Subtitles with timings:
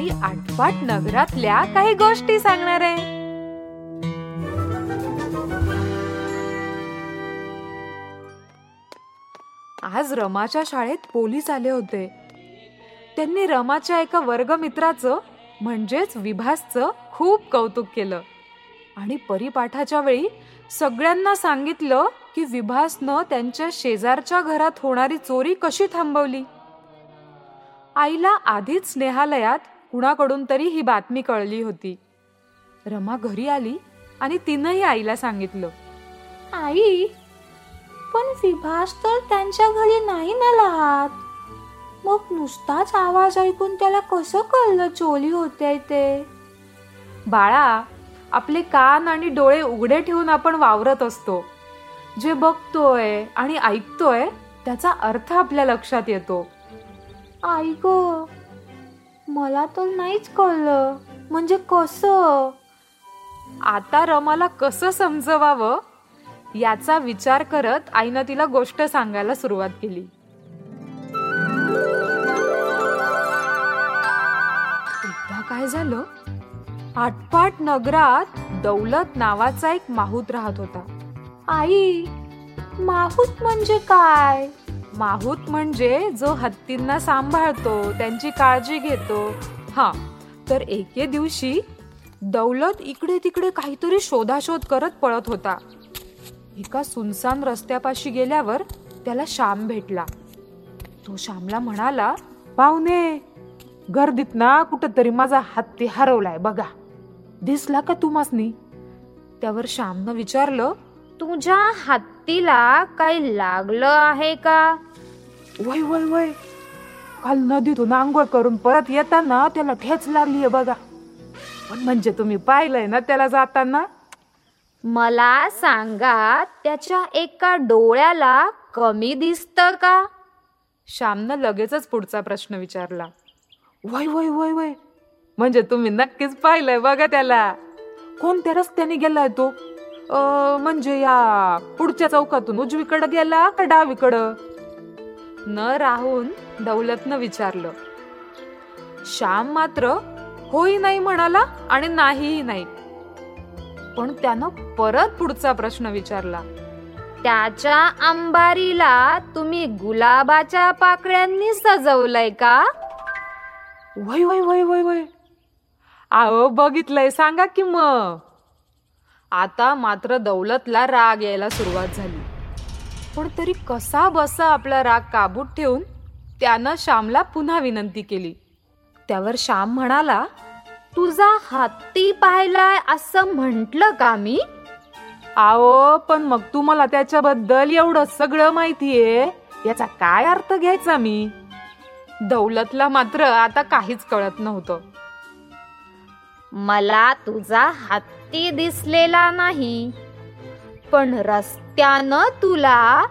[0.00, 3.02] आणि आठवाट नगरातल्या काही गोष्टी सांगणार आहे.
[9.82, 12.06] आज रमाच्या शाळेत पोलीस आले होते.
[13.16, 15.18] त्यांनी रमाच्या एका वर्गमित्राचं
[15.60, 18.20] म्हणजेच विभासचं खूप कौतुक केलं.
[18.96, 20.28] आणि परिपाठाच्या वेळी
[20.70, 22.04] सगळ्यांना सांगितलं
[22.34, 26.42] की विभासनं त्यांच्या शेजारच्या घरात होणारी चोरी कशी थांबवली?
[27.96, 29.58] आईला आधीच स्नेहालयात
[29.92, 31.96] कुणाकडून तरी ही बातमी कळली होती.
[32.86, 33.76] रमा घरी आली
[34.20, 35.68] आणि तिनंही आईला सांगितलं.
[36.52, 37.06] आई
[38.14, 41.10] पण विभास तर त्यांच्या घरी नाही ना राहत.
[42.04, 46.26] मग नुसताच आवाज ऐकून त्याला कसं कळलं चोरी होते ते?
[47.26, 47.82] बाळा
[48.32, 51.44] आपले कान आणि डोळे उघडे ठेवून आपण वावरत असतो.
[52.20, 54.28] जे बघतोय आणि ऐकतोय
[54.64, 56.46] त्याचा अर्थ आपल्या लक्षात येतो.
[57.42, 58.24] आई ग
[59.30, 60.96] मला तर नाहीच कळलं.
[61.30, 62.50] म्हणजे कसं?
[63.62, 65.78] आता रमाला कसं समजवावं?
[66.54, 70.00] याचा विचार करत आईनं तिला गोष्ट सांगायला सुरुवात केली.
[75.04, 76.02] एकदा काय झालं?
[76.96, 80.80] आटपाट नगरात दौलत नावाचा एक माहूत राहत होता.
[81.48, 82.04] आई
[82.78, 84.48] माहूत म्हणजे काय?
[84.98, 89.34] माहूत म्हणजे जो हत्तींना सांभाळतो त्यांची काळजी घेतो.
[89.76, 89.92] हा
[90.48, 91.60] तर एके दिवशी
[92.22, 95.56] दौलत इकडे तिकडे काहीतरी शोधाशोध करत पळत होता.
[96.58, 98.62] एका सुनसान रस्त्यापाशी गेल्यावर
[99.04, 100.04] त्याला श्याम भेटला.
[101.06, 102.14] तो श्यामला म्हणाला
[102.56, 103.18] पाहुणे
[103.94, 106.64] गर्दीत ना कुठंतरी माझा हत्ती हरवलाय बघा.
[107.42, 108.52] दिसला का तुम्हासनी
[109.40, 110.72] त्यावर श्यामनं विचारलं
[111.20, 114.76] तुझ्या हत्तीला काही लागलं आहे का?
[115.66, 116.30] वय वय वय.
[117.24, 120.72] काल नदीतून आंघोळ करून परत येताना त्याला ठेच लागलीये बघा.
[121.70, 123.84] पण म्हणजे तुम्ही पाहिलंय ना त्याला जाताना?
[124.84, 130.06] मला सांगा त्याच्या एका डोळ्याला कमी दिसत का?
[130.86, 133.06] श्यामनं लगेचच पुढचा प्रश्न विचारला.
[133.84, 134.72] वय वय वय वय.
[135.38, 137.54] म्हणजे तुम्ही नक्कीच पाहिलंय बघा त्याला.
[138.20, 139.52] कोणत्या रस्त्याने गेलाय तो?
[140.60, 144.32] म्हणजे या पुढच्या चौकातून उजवीकडं गेला का डावीकडं?
[145.46, 146.28] न राहून
[146.60, 147.70] दौलतनं विचारलं.
[149.06, 149.88] श्याम मात्र
[150.50, 152.64] होई नाही म्हणाला आणि नाहीही नाही.
[153.98, 156.40] पण त्यानं परत पुढचा प्रश्न विचारला.
[157.22, 162.64] त्याच्या अंबारीला तुम्ही गुलाबाच्या पाकळ्यांनी सजवलंय का?
[163.96, 165.04] वय वय वय वय वय.
[166.10, 167.10] अहो बघितलंय.
[167.10, 168.16] सांगा की मग.
[169.32, 172.18] आता मात्र दौलतला राग यायला सुरुवात झाली.
[173.16, 175.82] पण तरी कसा बसा आपला राग काबूत ठेवून
[176.40, 178.34] त्यानं श्यामला पुन्हा विनंती केली.
[179.08, 180.24] त्यावर श्याम म्हणाला
[180.96, 184.40] तुझा हत्ती पाहिलाय असं म्हंटल का मी?
[185.36, 189.30] आओ पण मग तुम्हाला त्याच्याबद्दल एवढं सगळं माहितीये.
[189.66, 191.28] याचा काय अर्थ घ्यायचा मी?
[192.20, 194.78] दौलतला मात्र आता काहीच कळत नव्हतं.
[196.52, 199.90] मला तुझा हत्ती दिसलेला नाही.
[200.92, 203.06] पण रस्त्यानं तुला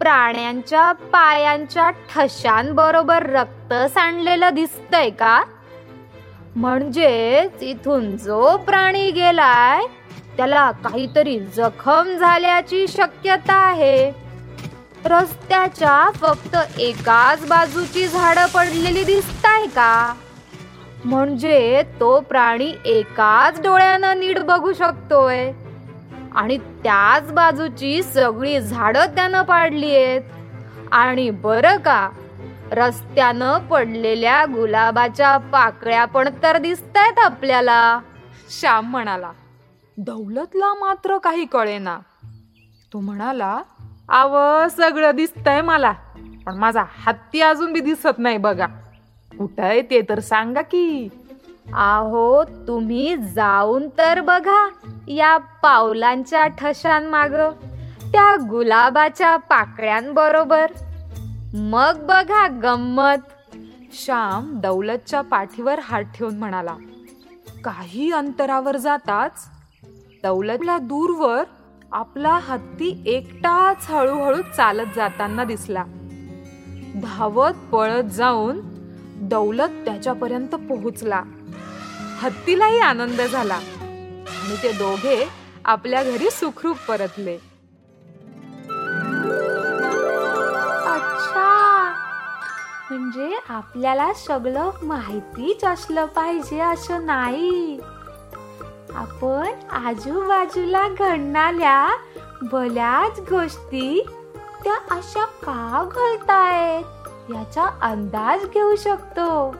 [0.00, 5.42] प्राण्यांच्या पायांच्या ठशांबरोबर रक्त सांडलेलं दिसतंय का?
[6.56, 9.86] म्हणजेच इथून जो प्राणी गेलाय
[10.36, 14.12] त्याला काहीतरी जखम झाल्याची शक्यता आहे.
[15.04, 20.14] रस्त्याच्या फक्त एकाच बाजूची झाडं पडलेली दिसताय का?
[21.04, 25.52] म्हणजे तो प्राणी एकाच डोळ्यानं नीट बघू शकतोय.
[26.34, 30.20] आणि त्याच बाजूची सगळी झाडं त्यानं पाडली आहेत
[30.92, 32.10] आणि बरं का
[32.72, 38.00] रस्त्यानं पडलेल्या गुलाबाच्या पाकळ्या पण तर दिसतायत आपल्याला.
[38.60, 39.32] श्याम म्हणाला
[39.96, 41.98] दौलतला मात्र काही कळेना.
[42.92, 43.58] तो म्हणाला
[44.08, 44.36] आव
[44.68, 45.92] सगळं दिसतंय मला
[46.46, 48.66] पण माझा हत्ती अजून बी दिसत नाही बघा.
[49.38, 51.08] कुठं आहे ते तर सांगा की.
[51.74, 54.68] आहो तुम्ही जाऊन तर बघा
[55.08, 57.50] या पावलांच्या ठशांमाग
[58.12, 60.66] त्या गुलाबाच्या पाकळ्यांबरोबर.
[61.54, 63.30] मग बघा गंमत.
[63.92, 66.74] श्याम दौलतच्या पाठीवर हात ठेवून म्हणाला
[67.64, 69.48] काही अंतरावर जाताच?
[70.22, 71.44] दौलतला दूरवर
[71.92, 75.84] आपला हत्ती एकटाच हळूहळू चालत जाताना दिसला.
[77.02, 78.60] धावत पळत जाऊन
[79.22, 81.22] दौलत त्याच्यापर्यंत पोहोचला.
[82.18, 83.54] हत्तीलाही आनंद झाला.
[83.54, 85.28] आणि ते दोघे
[85.64, 87.36] आपल्या घरी सुखरूप परतले.
[90.86, 91.48] अच्छा.
[92.90, 97.80] म्हणजे आपल्याला सगळं माहितीच असलं पाहिजे असं नाही.
[98.94, 101.96] आपण आजूबाजूला घडणाऱ्या
[102.42, 104.06] भल्याच गोष्टी
[104.64, 107.01] त्या अशा का घडतायत?
[107.30, 109.56] याचा अंदाज घेऊ शकतो.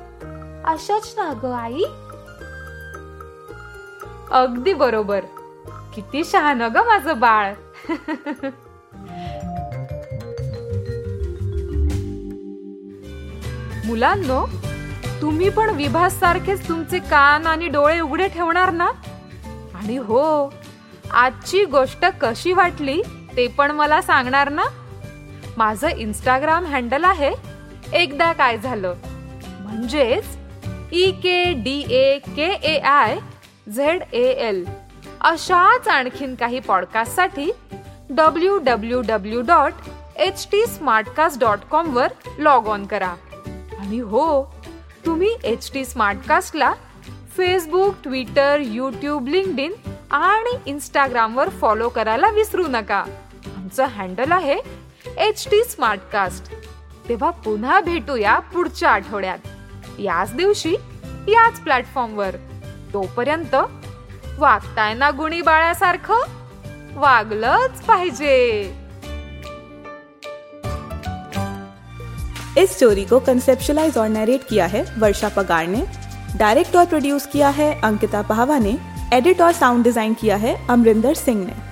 [0.66, 1.82] असंच ना ग आई?
[4.30, 5.20] अगदी बरोबर.
[5.94, 7.52] किती शहाण ग माझं बाळ.
[13.86, 14.46] मुलांनो
[15.22, 18.90] तुम्ही पण विभास सारखेच तुमचे कान आणि डोळे उघडे ठेवणार ना?
[19.74, 20.52] आणि हो
[21.10, 23.02] आजची गोष्ट कशी वाटली
[23.36, 24.62] ते पण मला सांगणार ना?
[25.56, 27.32] माझं इंस्टाग्राम हँडल आहे.
[27.94, 28.94] एकदा काय झालं?
[29.60, 30.36] म्हणजेच
[30.92, 33.18] E K D A K A I
[33.74, 34.64] Z A L
[35.20, 37.50] अशाच आणखीन काही पॉडकास्टसाठी
[38.10, 39.72] W W W dot
[40.16, 43.14] H T smartcast dot कॉमवर log on करा.
[43.80, 44.42] आणि हो
[45.06, 46.72] तुम्ही एच टी स्मार्टकास्टला
[47.36, 49.72] Facebook Twitter YouTube LinkedIn
[50.10, 53.04] आणि इंस्टाग्रामवर फॉलो करायला विसरू नका.
[53.56, 54.60] आमचं हँडल आहे
[55.06, 56.52] एच टी स्मार्टकास्ट
[57.08, 59.38] तेव्हा पुन्हा भेटूया पुढच्या आठवड्यात.
[59.98, 60.74] याच दिवशी
[61.28, 62.36] याच प्लॅटफॉर्मवर
[62.92, 63.54] तोपर्यंत
[64.38, 66.14] वागताय ना गुणी बाळासारखं
[66.94, 68.62] वागलंच पाहिजे.
[72.58, 75.84] इस स्टोरी को कंसेप्शलाइज और नरेट किया है वर्षा पगार ने
[76.38, 78.76] डायरेक्ट और प्रोड्यूस किया है अंकिता पहावा ने
[79.12, 81.71] एडिट और साउंड डिजाइन किया है अमरिंदर सिंह ने।